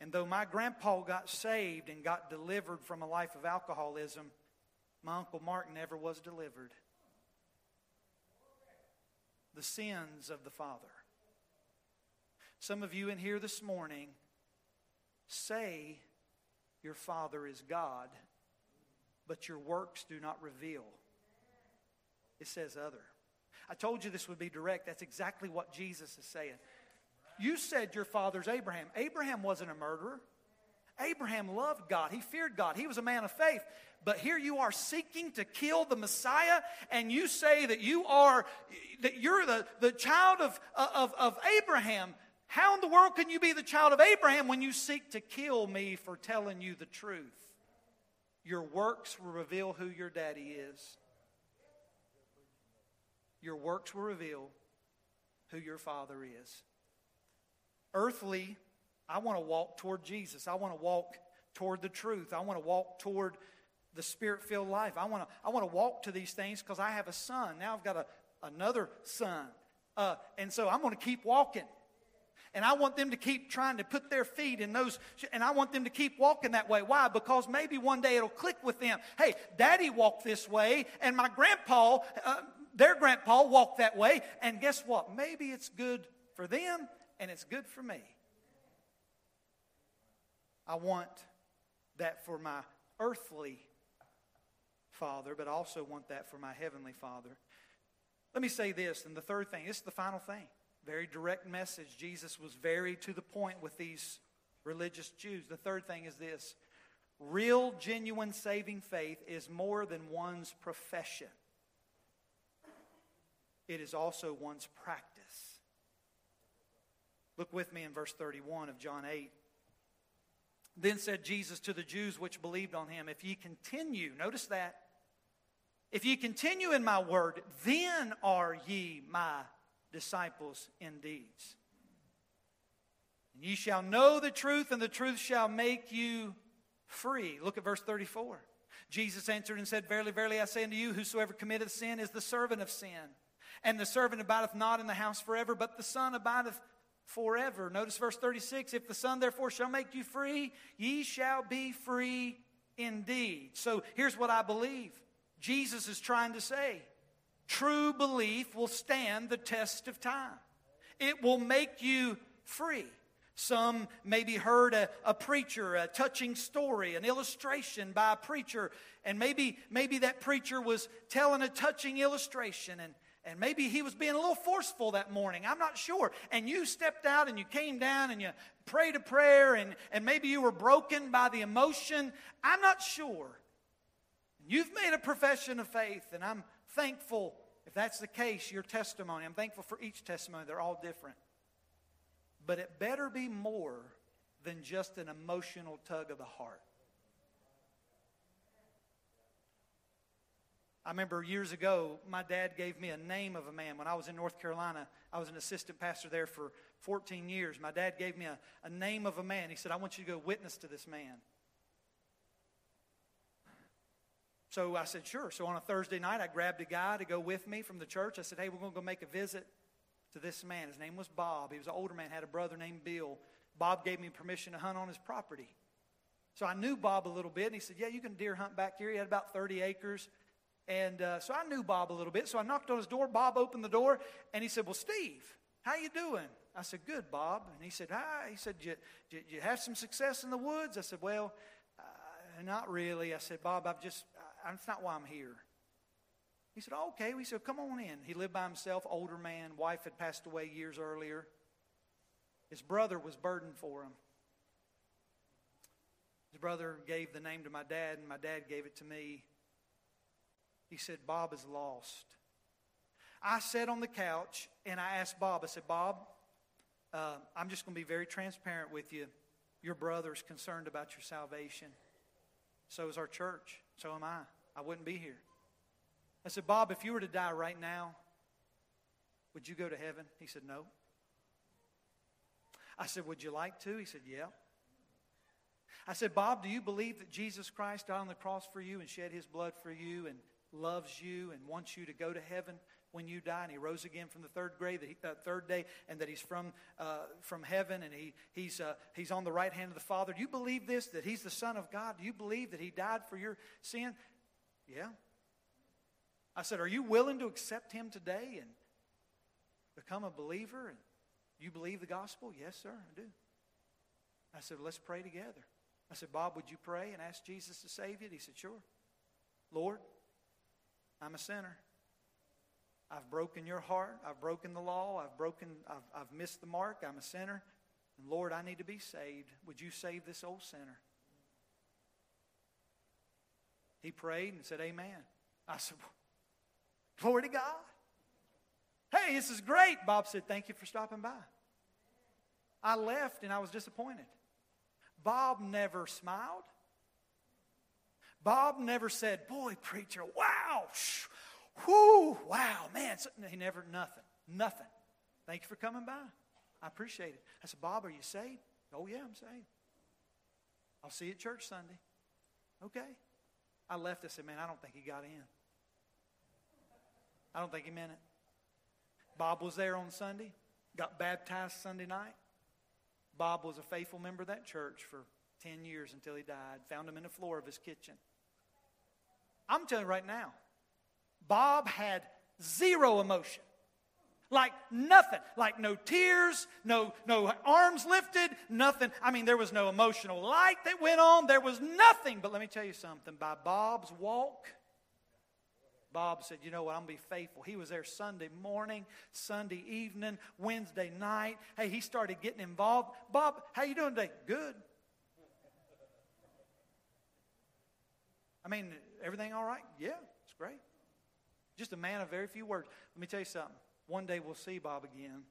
[0.00, 4.32] And though my grandpa got saved and got delivered from a life of alcoholism,
[5.04, 6.72] my Uncle Mark never was delivered.
[9.54, 10.90] The sins of the father.
[12.58, 14.08] Some of you in here this morning
[15.28, 16.00] say
[16.82, 18.08] your Father is God,
[19.28, 20.82] but your works do not reveal.
[22.40, 23.04] It says other.
[23.68, 24.86] I told you this would be direct.
[24.86, 26.54] That's exactly what Jesus is saying.
[27.38, 28.86] You said your father's Abraham.
[28.96, 30.20] Abraham wasn't a murderer.
[31.00, 32.10] Abraham loved God.
[32.12, 32.76] He feared God.
[32.76, 33.62] He was a man of faith.
[34.04, 38.46] But here you are seeking to kill the Messiah, and you say that you are
[39.02, 42.14] that you're the, the child of, of, of Abraham.
[42.46, 45.20] How in the world can you be the child of Abraham when you seek to
[45.20, 47.48] kill me for telling you the truth?
[48.44, 50.98] Your works will reveal who your daddy is.
[53.42, 54.48] Your works will reveal
[55.50, 56.62] who your father is.
[57.94, 58.56] Earthly,
[59.08, 60.46] I want to walk toward Jesus.
[60.46, 61.16] I want to walk
[61.54, 62.32] toward the truth.
[62.32, 63.36] I want to walk toward
[63.94, 64.92] the spirit filled life.
[64.96, 67.58] I want to, I want to walk to these things because I have a son.
[67.58, 68.06] Now I've got a,
[68.42, 69.46] another son.
[69.96, 71.64] Uh, and so I'm going to keep walking.
[72.54, 74.98] And I want them to keep trying to put their feet in those,
[75.32, 76.82] and I want them to keep walking that way.
[76.82, 77.06] Why?
[77.06, 78.98] Because maybe one day it'll click with them.
[79.18, 82.40] Hey, daddy walked this way, and my grandpa, uh,
[82.80, 85.14] their grandpa walked that way, and guess what?
[85.14, 86.88] Maybe it's good for them,
[87.18, 88.00] and it's good for me.
[90.66, 91.08] I want
[91.98, 92.60] that for my
[92.98, 93.58] earthly
[94.92, 97.36] father, but I also want that for my heavenly father.
[98.34, 100.46] Let me say this, and the third thing, this is the final thing.
[100.86, 101.96] Very direct message.
[101.98, 104.18] Jesus was very to the point with these
[104.64, 105.44] religious Jews.
[105.48, 106.54] The third thing is this
[107.18, 111.28] real, genuine saving faith is more than one's profession,
[113.70, 115.60] it is also one's practice.
[117.36, 119.30] Look with me in verse 31 of John 8.
[120.76, 124.74] Then said Jesus to the Jews which believed on him, If ye continue, notice that,
[125.92, 129.42] if ye continue in my word, then are ye my
[129.92, 131.28] disciples indeed.
[133.34, 136.34] And ye shall know the truth, and the truth shall make you
[136.86, 137.38] free.
[137.42, 138.40] Look at verse 34.
[138.90, 142.20] Jesus answered and said, Verily, verily, I say unto you, whosoever committeth sin is the
[142.20, 143.14] servant of sin.
[143.62, 146.58] And the servant abideth not in the house forever, but the Son abideth
[147.04, 147.70] forever.
[147.70, 152.38] Notice verse 36 If the Son therefore shall make you free, ye shall be free
[152.78, 153.50] indeed.
[153.54, 154.92] So here's what I believe
[155.40, 156.82] Jesus is trying to say
[157.46, 160.38] true belief will stand the test of time,
[160.98, 162.86] it will make you free.
[163.36, 168.70] Some maybe heard a, a, preacher, a touching story, an illustration by a preacher,
[169.02, 172.92] and maybe, maybe that preacher was telling a touching illustration, and,
[173.24, 175.42] and maybe he was being a little forceful that morning.
[175.46, 176.10] I'm not sure.
[176.30, 178.30] And you stepped out and you came down and you
[178.64, 182.12] prayed a prayer, and, and maybe you were broken by the emotion.
[182.42, 183.38] I'm not sure.
[184.46, 187.34] You've made a profession of faith, and I'm thankful
[187.66, 189.24] if that's the case, your testimony.
[189.24, 191.14] I'm thankful for each testimony, they're all different.
[192.44, 193.76] But it better be more
[194.42, 196.60] than just an emotional tug of the heart.
[200.84, 203.76] I remember years ago, my dad gave me a name of a man.
[203.76, 207.58] When I was in North Carolina, I was an assistant pastor there for 14 years.
[207.60, 209.50] My dad gave me a, a name of a man.
[209.50, 211.16] He said, I want you to go witness to this man.
[214.48, 215.30] So I said, sure.
[215.30, 217.86] So on a Thursday night, I grabbed a guy to go with me from the
[217.86, 218.18] church.
[218.18, 219.46] I said, hey, we're going to go make a visit
[220.12, 220.68] to this man.
[220.68, 221.52] His name was Bob.
[221.52, 223.18] He was an older man, had a brother named Bill.
[223.58, 225.48] Bob gave me permission to hunt on his property.
[226.34, 228.56] So I knew Bob a little bit, and he said, yeah, you can deer hunt
[228.56, 228.90] back here.
[228.90, 230.08] He had about 30 acres.
[230.70, 232.28] And uh, so I knew Bob a little bit.
[232.28, 233.08] So I knocked on his door.
[233.08, 233.98] Bob opened the door,
[234.32, 235.24] and he said, well, Steve,
[235.62, 236.28] how you doing?
[236.56, 237.42] I said, good, Bob.
[237.52, 238.28] And he said, hi.
[238.30, 238.76] He said, did
[239.10, 240.78] you, you have some success in the woods?
[240.78, 241.34] I said, well,
[241.76, 243.12] uh, not really.
[243.12, 244.04] I said, Bob, I've just,
[244.44, 245.34] that's not why I'm here.
[246.54, 247.14] He said, oh, okay.
[247.14, 247.98] We said, come on in.
[248.04, 249.50] He lived by himself, older man.
[249.56, 251.26] Wife had passed away years earlier.
[252.48, 253.92] His brother was burdened for him.
[256.30, 259.24] His brother gave the name to my dad, and my dad gave it to me.
[260.70, 262.06] He said, Bob is lost.
[263.22, 265.96] I sat on the couch and I asked Bob, I said, Bob,
[266.94, 269.06] uh, I'm just going to be very transparent with you.
[269.62, 271.68] Your brother's concerned about your salvation.
[272.68, 273.60] So is our church.
[273.76, 274.20] So am I.
[274.56, 275.18] I wouldn't be here.
[276.24, 277.94] I said, Bob, if you were to die right now,
[279.34, 280.04] would you go to heaven?
[280.18, 280.64] He said, No.
[282.78, 283.76] I said, Would you like to?
[283.76, 284.26] He said, Yeah.
[285.86, 288.80] I said, Bob, do you believe that Jesus Christ died on the cross for you
[288.80, 290.16] and shed his blood for you and
[290.52, 292.54] loves you and wants you to go to heaven
[292.92, 293.42] when you die?
[293.42, 296.20] And he rose again from the third, grave, the uh, third day and that he's
[296.20, 299.80] from, uh, from heaven and he, he's, uh, he's on the right hand of the
[299.80, 300.12] Father.
[300.12, 301.96] Do you believe this, that he's the Son of God?
[301.98, 303.94] Do you believe that he died for your sin?
[304.68, 304.88] Yeah.
[306.36, 308.50] I said, Are you willing to accept him today and
[309.76, 310.68] become a believer?
[310.68, 310.78] And
[311.38, 312.32] you believe the gospel?
[312.38, 313.06] Yes, sir, I do.
[314.36, 315.44] I said, Let's pray together.
[315.90, 318.06] I said, Bob, would you pray and ask Jesus to save you?
[318.06, 318.62] And he said, Sure.
[319.52, 319.78] Lord,
[321.02, 321.56] I'm a sinner.
[322.90, 323.98] I've broken your heart.
[324.06, 325.00] I've broken the law.
[325.02, 326.78] I've broken, I've, I've missed the mark.
[326.86, 327.42] I'm a sinner.
[327.98, 329.30] And Lord, I need to be saved.
[329.46, 330.78] Would you save this old sinner?
[333.82, 335.04] He prayed and said, Amen.
[335.48, 335.78] I said,
[337.00, 337.42] Glory to God.
[338.90, 339.76] Hey, this is great.
[339.86, 341.10] Bob said, Thank you for stopping by.
[342.62, 344.04] I left and I was disappointed.
[345.02, 346.42] Bob never smiled.
[348.22, 351.06] Bob never said, Boy, preacher, wow, shh,
[351.66, 352.96] whoo, wow, man.
[353.28, 354.66] He never, nothing, nothing.
[355.26, 356.02] Thank you for coming by.
[356.62, 357.22] I appreciate it.
[357.42, 358.40] I said, Bob, are you saved?
[358.74, 359.46] Oh, yeah, I'm saved.
[360.84, 361.78] I'll see you at church Sunday.
[362.64, 362.80] Okay.
[363.68, 364.04] I left.
[364.04, 365.22] I said, Man, I don't think he got in.
[367.34, 367.98] I don't think he meant it.
[369.16, 370.32] Bob was there on Sunday,
[370.76, 372.14] got baptized Sunday night.
[373.16, 375.04] Bob was a faithful member of that church for
[375.42, 376.60] 10 years until he died.
[376.70, 377.94] Found him in the floor of his kitchen.
[379.50, 380.32] I'm telling you right now,
[381.26, 382.02] Bob had
[382.42, 383.42] zero emotion.
[384.30, 385.18] Like nothing.
[385.36, 388.92] Like no tears, no, no arms lifted, nothing.
[389.02, 391.26] I mean, there was no emotional light that went on.
[391.26, 392.20] There was nothing.
[392.22, 393.14] But let me tell you something.
[393.18, 394.46] By Bob's walk,
[395.92, 396.76] Bob said, You know what?
[396.76, 397.42] I'm going to be faithful.
[397.42, 401.36] He was there Sunday morning, Sunday evening, Wednesday night.
[401.56, 402.90] Hey, he started getting involved.
[403.12, 404.12] Bob, how you doing today?
[404.28, 404.54] Good.
[408.44, 408.68] I mean,
[409.04, 409.62] everything all right?
[409.78, 409.90] Yeah,
[410.24, 410.60] it's great.
[411.56, 412.68] Just a man of very few words.
[412.94, 413.54] Let me tell you something.
[413.86, 415.22] One day we'll see Bob again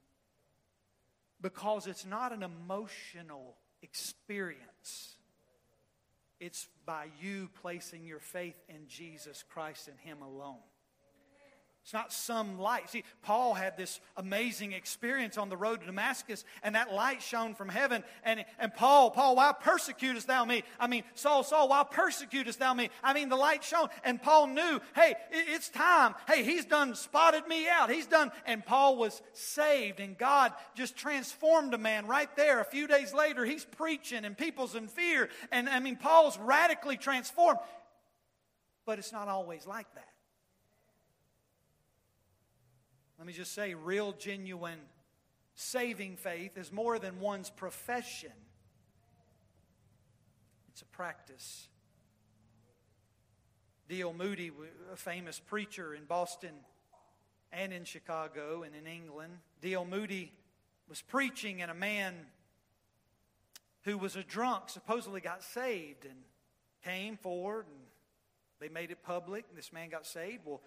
[1.41, 5.15] because it's not an emotional experience.
[6.39, 10.57] It's by you placing your faith in Jesus Christ and Him alone.
[11.83, 12.89] It's not some light.
[12.89, 17.55] See, Paul had this amazing experience on the road to Damascus, and that light shone
[17.55, 18.03] from heaven.
[18.23, 20.63] And, and Paul, Paul, why persecutest thou me?
[20.79, 22.89] I mean, Saul, Saul, why persecutest thou me?
[23.03, 26.13] I mean, the light shone, and Paul knew, hey, it's time.
[26.27, 27.89] Hey, he's done spotted me out.
[27.89, 32.59] He's done, and Paul was saved, and God just transformed a man right there.
[32.59, 35.29] A few days later, he's preaching, and people's in fear.
[35.51, 37.59] And I mean, Paul's radically transformed.
[38.85, 40.08] But it's not always like that.
[43.19, 44.79] Let me just say, real, genuine,
[45.53, 48.31] saving faith is more than one's profession,
[50.71, 51.67] it's a practice.
[53.89, 54.13] D.L.
[54.13, 54.51] Moody,
[54.93, 56.51] a famous preacher in Boston
[57.51, 59.83] and in Chicago and in England, D.L.
[59.83, 60.31] Moody
[60.87, 62.15] was preaching, and a man
[63.81, 66.15] who was a drunk supposedly got saved and
[66.85, 67.79] came forward, and
[68.61, 69.43] they made it public.
[69.55, 70.45] This man got saved.
[70.45, 70.61] Well,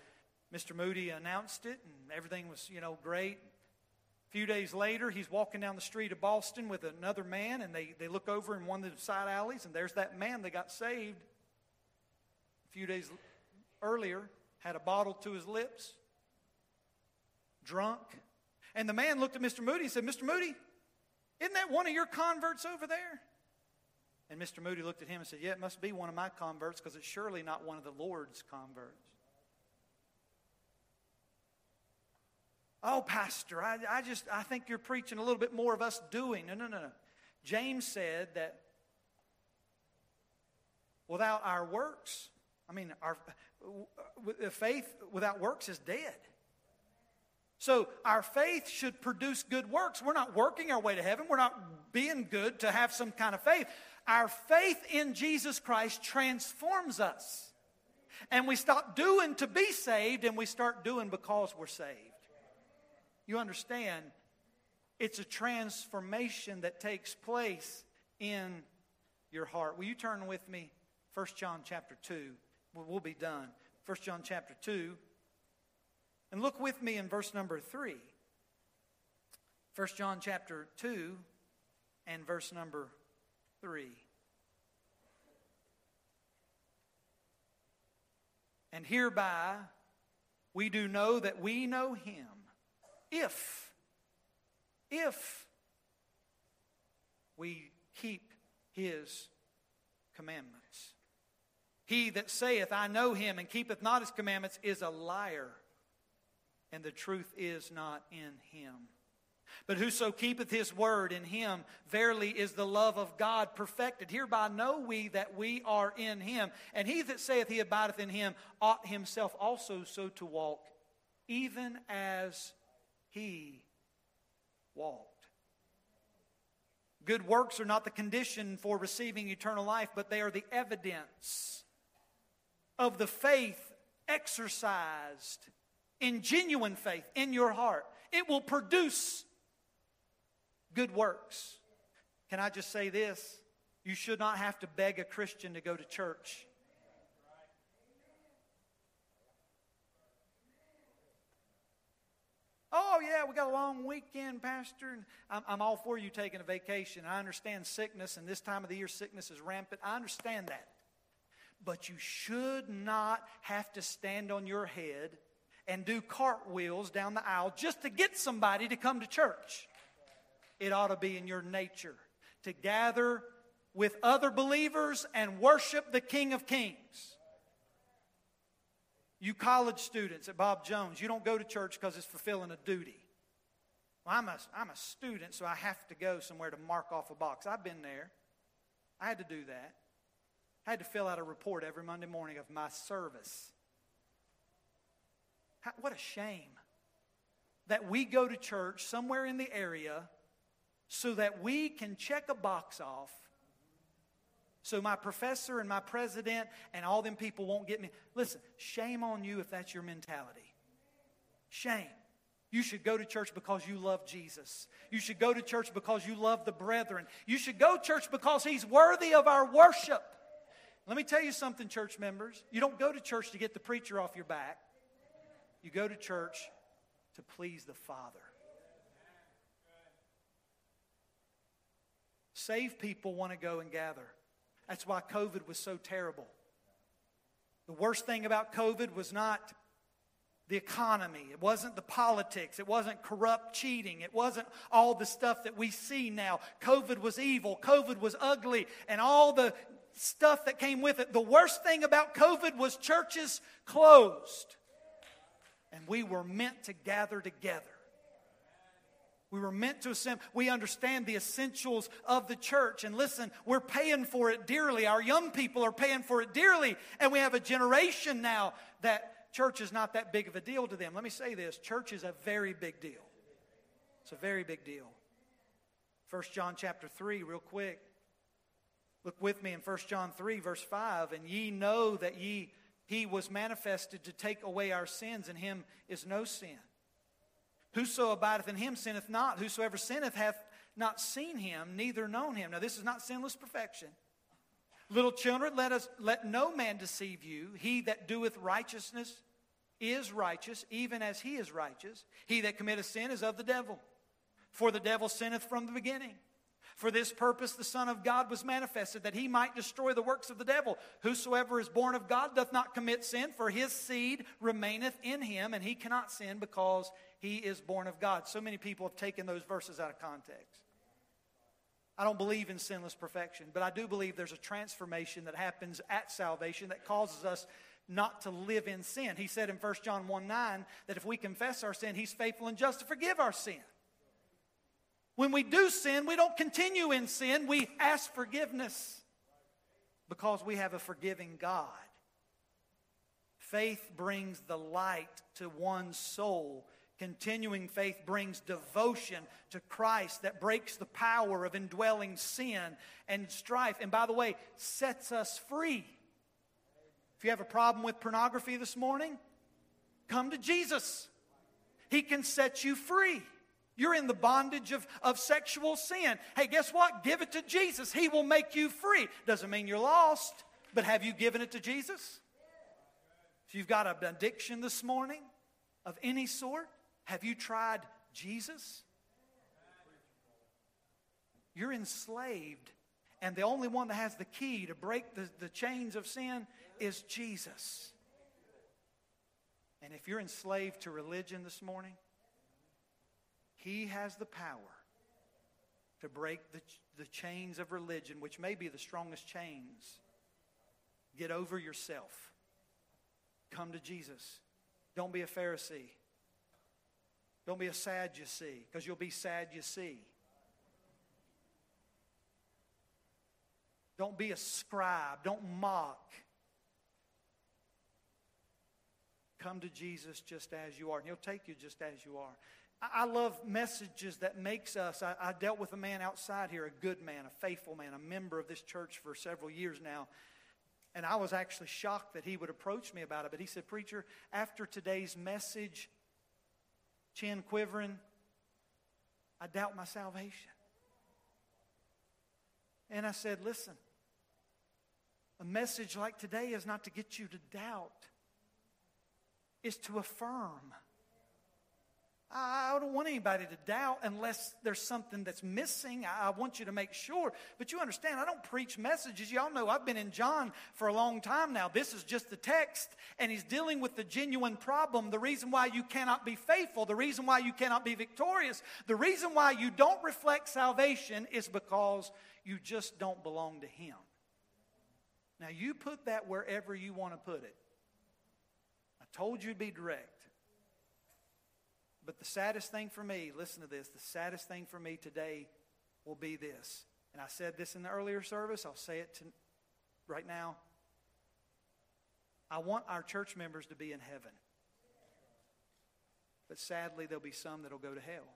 [0.52, 0.74] Mr.
[0.74, 3.38] Moody announced it, and everything was, you know, great.
[4.28, 7.74] A few days later, he's walking down the street of Boston with another man, and
[7.74, 10.52] they, they look over in one of the side alleys, and there's that man that
[10.52, 11.18] got saved
[12.66, 13.10] a few days
[13.82, 15.94] earlier, had a bottle to his lips,
[17.64, 18.00] drunk.
[18.74, 19.60] And the man looked at Mr.
[19.60, 20.22] Moody and said, Mr.
[20.22, 20.54] Moody,
[21.40, 23.20] isn't that one of your converts over there?
[24.30, 24.62] And Mr.
[24.62, 26.96] Moody looked at him and said, Yeah, it must be one of my converts because
[26.96, 29.11] it's surely not one of the Lord's converts.
[32.84, 36.00] Oh, Pastor, I, I just I think you're preaching a little bit more of us
[36.10, 36.46] doing.
[36.46, 36.90] No, no, no, no.
[37.44, 38.60] James said that
[41.06, 42.28] without our works,
[42.68, 43.18] I mean, our
[44.50, 46.14] faith without works is dead.
[47.58, 50.02] So our faith should produce good works.
[50.02, 51.26] We're not working our way to heaven.
[51.28, 53.68] We're not being good to have some kind of faith.
[54.08, 57.52] Our faith in Jesus Christ transforms us.
[58.32, 62.11] And we stop doing to be saved and we start doing because we're saved.
[63.26, 64.04] You understand,
[64.98, 67.84] it's a transformation that takes place
[68.20, 68.62] in
[69.30, 69.78] your heart.
[69.78, 70.70] Will you turn with me
[71.14, 72.32] 1 John chapter 2?
[72.74, 73.48] We'll be done.
[73.86, 74.96] 1 John chapter 2.
[76.30, 77.94] And look with me in verse number 3.
[79.76, 81.16] 1 John chapter 2
[82.06, 82.88] and verse number
[83.60, 83.86] 3.
[88.72, 89.56] And hereby
[90.54, 92.26] we do know that we know him
[93.12, 93.70] if,
[94.90, 95.46] if
[97.36, 97.70] we
[98.00, 98.32] keep
[98.72, 99.28] his
[100.16, 100.94] commandments.
[101.84, 105.50] He that saith, I know him, and keepeth not his commandments, is a liar,
[106.72, 108.74] and the truth is not in him.
[109.66, 114.10] But whoso keepeth his word in him, verily is the love of God perfected.
[114.10, 116.50] Hereby know we that we are in him.
[116.72, 120.64] And he that saith he abideth in him ought himself also so to walk,
[121.28, 122.54] even as
[123.12, 123.62] he
[124.74, 125.08] walked.
[127.04, 131.64] Good works are not the condition for receiving eternal life, but they are the evidence
[132.78, 133.72] of the faith
[134.08, 135.40] exercised
[136.00, 137.84] in genuine faith in your heart.
[138.12, 139.24] It will produce
[140.74, 141.58] good works.
[142.30, 143.38] Can I just say this?
[143.84, 146.46] You should not have to beg a Christian to go to church.
[152.72, 154.92] Oh, yeah, we got a long weekend, Pastor.
[154.92, 157.04] And I'm, I'm all for you taking a vacation.
[157.06, 159.80] I understand sickness, and this time of the year, sickness is rampant.
[159.84, 160.68] I understand that.
[161.64, 165.10] But you should not have to stand on your head
[165.68, 169.68] and do cartwheels down the aisle just to get somebody to come to church.
[170.58, 171.94] It ought to be in your nature
[172.44, 173.22] to gather
[173.74, 177.16] with other believers and worship the King of Kings.
[179.22, 182.58] You college students at Bob Jones, you don't go to church because it's fulfilling a
[182.64, 182.96] duty.
[184.04, 187.08] Well, I'm a, I'm a student, so I have to go somewhere to mark off
[187.12, 187.46] a box.
[187.46, 188.10] I've been there.
[189.00, 189.74] I had to do that.
[190.66, 193.52] I had to fill out a report every Monday morning of my service.
[195.60, 196.58] How, what a shame
[197.68, 200.08] that we go to church somewhere in the area
[200.88, 203.12] so that we can check a box off
[204.62, 207.90] so my professor and my president and all them people won't get me.
[208.14, 210.54] Listen, shame on you if that's your mentality.
[211.48, 211.86] Shame.
[212.50, 214.66] You should go to church because you love Jesus.
[214.90, 217.06] You should go to church because you love the brethren.
[217.26, 220.02] You should go to church because he's worthy of our worship.
[220.86, 222.42] Let me tell you something, church members.
[222.50, 224.58] You don't go to church to get the preacher off your back.
[225.62, 226.38] You go to church
[227.16, 228.20] to please the Father.
[232.34, 234.06] Saved people want to go and gather.
[234.68, 236.26] That's why COVID was so terrible.
[237.66, 239.52] The worst thing about COVID was not
[240.48, 241.26] the economy.
[241.30, 242.58] It wasn't the politics.
[242.58, 244.00] It wasn't corrupt cheating.
[244.00, 246.40] It wasn't all the stuff that we see now.
[246.60, 247.58] COVID was evil.
[247.62, 248.66] COVID was ugly.
[248.88, 249.54] And all the
[249.94, 251.12] stuff that came with it.
[251.12, 254.56] The worst thing about COVID was churches closed.
[255.72, 257.62] And we were meant to gather together.
[259.32, 260.22] We were meant to assemble.
[260.34, 262.84] We understand the essentials of the church.
[262.84, 264.86] And listen, we're paying for it dearly.
[264.86, 266.76] Our young people are paying for it dearly.
[267.00, 268.52] And we have a generation now
[268.82, 270.92] that church is not that big of a deal to them.
[270.94, 273.00] Let me say this church is a very big deal.
[274.02, 274.90] It's a very big deal.
[276.10, 277.80] 1 John chapter 3, real quick.
[279.02, 281.12] Look with me in 1 John 3, verse 5.
[281.12, 282.52] And ye know that ye
[282.84, 286.58] he was manifested to take away our sins, and him is no sin.
[287.74, 289.38] Whoso abideth in him sinneth not.
[289.38, 290.36] Whosoever sinneth hath
[290.76, 292.50] not seen him, neither known him.
[292.50, 293.88] Now, this is not sinless perfection.
[294.90, 297.50] Little children, let us let no man deceive you.
[297.58, 299.22] He that doeth righteousness
[299.80, 302.04] is righteous, even as he is righteous.
[302.26, 303.78] He that committeth sin is of the devil.
[304.50, 306.14] For the devil sinneth from the beginning.
[306.76, 310.30] For this purpose the Son of God was manifested, that he might destroy the works
[310.30, 310.78] of the devil.
[311.00, 315.54] Whosoever is born of God doth not commit sin, for his seed remaineth in him,
[315.54, 316.90] and he cannot sin because
[317.22, 318.26] he is born of God.
[318.26, 320.58] So many people have taken those verses out of context.
[321.96, 325.80] I don't believe in sinless perfection, but I do believe there's a transformation that happens
[325.88, 327.46] at salvation that causes us
[327.88, 329.14] not to live in sin.
[329.16, 332.48] He said in 1 John 1 9 that if we confess our sin, he's faithful
[332.48, 333.60] and just to forgive our sin.
[335.14, 339.00] When we do sin, we don't continue in sin, we ask forgiveness
[340.08, 341.68] because we have a forgiving God.
[343.38, 346.66] Faith brings the light to one's soul
[347.02, 352.62] Continuing faith brings devotion to Christ that breaks the power of indwelling sin
[353.08, 353.74] and strife.
[353.80, 355.84] And by the way, sets us free.
[357.18, 359.18] If you have a problem with pornography this morning,
[360.06, 361.08] come to Jesus.
[361.90, 363.20] He can set you free.
[363.74, 366.20] You're in the bondage of, of sexual sin.
[366.36, 367.02] Hey, guess what?
[367.02, 367.92] Give it to Jesus.
[367.92, 369.08] He will make you free.
[369.26, 372.20] Doesn't mean you're lost, but have you given it to Jesus?
[373.48, 375.22] If you've got an addiction this morning
[375.84, 376.68] of any sort,
[377.04, 377.80] have you tried
[378.12, 378.82] Jesus?
[381.54, 382.70] You're enslaved,
[383.20, 386.46] and the only one that has the key to break the, the chains of sin
[386.80, 387.92] is Jesus.
[389.82, 391.92] And if you're enslaved to religion this morning,
[393.56, 394.58] He has the power
[396.00, 396.60] to break the,
[396.96, 400.00] the chains of religion, which may be the strongest chains.
[401.18, 402.30] Get over yourself.
[403.50, 404.40] Come to Jesus.
[404.96, 405.90] Don't be a Pharisee.
[407.46, 409.98] Don't be a Sadducee, because you'll be sad you see.
[413.98, 415.18] Don't be a scribe.
[415.24, 416.12] Don't mock.
[419.38, 422.36] Come to Jesus just as you are, and He'll take you just as you are.
[422.94, 425.02] I, love messages that makes us.
[425.02, 427.98] I, I dealt with a man outside here, a good man, a faithful man, a
[427.98, 430.08] member of this church for several years now.
[430.94, 433.30] And I was actually shocked that he would approach me about it.
[433.30, 435.88] But he said, Preacher, after today's message,
[437.14, 437.98] chin quivering,
[439.40, 440.50] I doubt my salvation.
[442.90, 443.74] And I said, Listen,
[445.40, 448.06] a message like today is not to get you to doubt,
[449.62, 450.74] it's to affirm.
[452.34, 456.06] I don't want anybody to doubt unless there's something that's missing.
[456.06, 457.32] I want you to make sure.
[457.58, 459.30] But you understand, I don't preach messages.
[459.30, 461.68] Y'all know I've been in John for a long time now.
[461.68, 465.66] This is just the text, and he's dealing with the genuine problem, the reason why
[465.66, 469.70] you cannot be faithful, the reason why you cannot be victorious, the reason why you
[469.70, 472.10] don't reflect salvation is because
[472.44, 473.96] you just don't belong to him.
[475.38, 477.56] Now, you put that wherever you want to put it.
[479.00, 480.11] I told you to be direct.
[482.04, 485.48] But the saddest thing for me, listen to this, the saddest thing for me today
[486.04, 486.84] will be this.
[487.12, 489.24] And I said this in the earlier service, I'll say it to,
[490.08, 490.56] right now.
[492.50, 494.32] I want our church members to be in heaven.
[496.48, 498.28] But sadly, there'll be some that'll go to hell.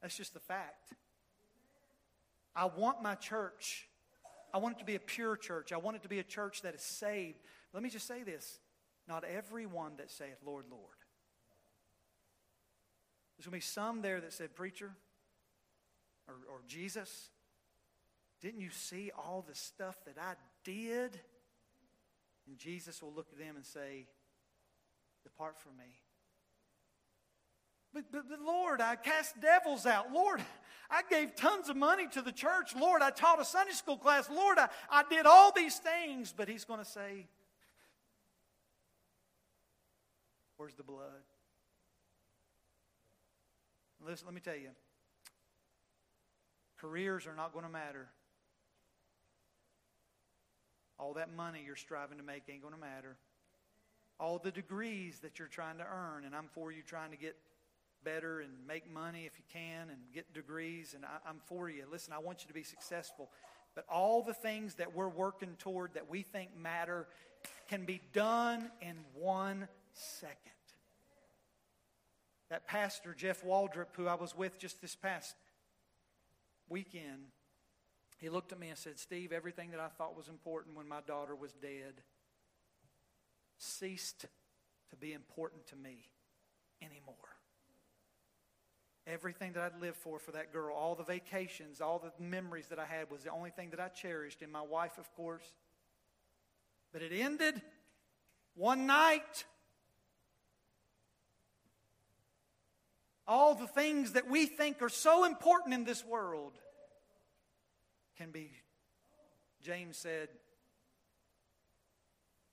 [0.00, 0.94] That's just the fact.
[2.56, 3.86] I want my church.
[4.52, 5.72] I want it to be a pure church.
[5.72, 7.38] I want it to be a church that is saved.
[7.72, 8.58] Let me just say this
[9.08, 10.82] not everyone that saith, Lord, Lord.
[13.36, 14.92] There's going to be some there that said, Preacher,
[16.28, 17.30] or, or Jesus,
[18.40, 21.18] didn't you see all the stuff that I did?
[22.46, 24.06] And Jesus will look at them and say,
[25.24, 26.00] Depart from me.
[27.94, 30.12] But, but, but Lord, I cast devils out.
[30.12, 30.40] Lord,
[30.90, 32.74] I gave tons of money to the church.
[32.74, 34.30] Lord, I taught a Sunday school class.
[34.30, 36.34] Lord, I, I did all these things.
[36.36, 37.26] But he's going to say,
[40.62, 41.24] Where's the blood?
[44.06, 44.68] Listen, let me tell you
[46.80, 48.06] careers are not going to matter.
[51.00, 53.16] All that money you're striving to make ain't going to matter.
[54.20, 57.34] All the degrees that you're trying to earn, and I'm for you trying to get
[58.04, 61.86] better and make money if you can and get degrees, and I, am for you.
[61.90, 63.30] Listen, I want you to be successful.
[63.74, 67.08] But all the things that we're working toward that we think matter
[67.68, 70.38] can be done in one second.
[72.50, 75.34] That pastor, Jeff Waldrop, who I was with just this past
[76.68, 77.28] weekend,
[78.18, 81.00] he looked at me and said, Steve, everything that I thought was important when my
[81.06, 82.02] daughter was dead
[83.58, 84.26] ceased
[84.90, 86.04] to be important to me
[86.82, 87.16] anymore.
[89.06, 92.78] Everything that I'd lived for for that girl, all the vacations, all the memories that
[92.78, 94.42] I had was the only thing that I cherished.
[94.42, 95.42] And my wife, of course.
[96.92, 97.60] But it ended
[98.54, 99.44] one night.
[103.26, 106.52] All the things that we think are so important in this world
[108.16, 108.50] can be,
[109.62, 110.28] James said,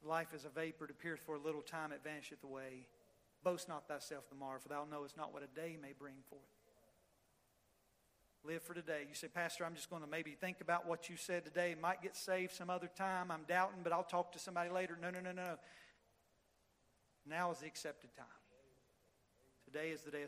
[0.03, 2.87] life is a vapor, it appeareth for a little time, it vanisheth away.
[3.43, 6.41] Boast not thyself the morrow, for thou knowest not what a day may bring forth.
[8.43, 9.01] Live for today.
[9.07, 11.75] You say, Pastor, I'm just going to maybe think about what you said today.
[11.81, 13.31] Might get saved some other time.
[13.31, 14.97] I'm doubting, but I'll talk to somebody later.
[15.01, 15.55] No, no, no, no.
[17.27, 18.25] Now is the accepted time.
[19.65, 20.27] Today is the day of salvation.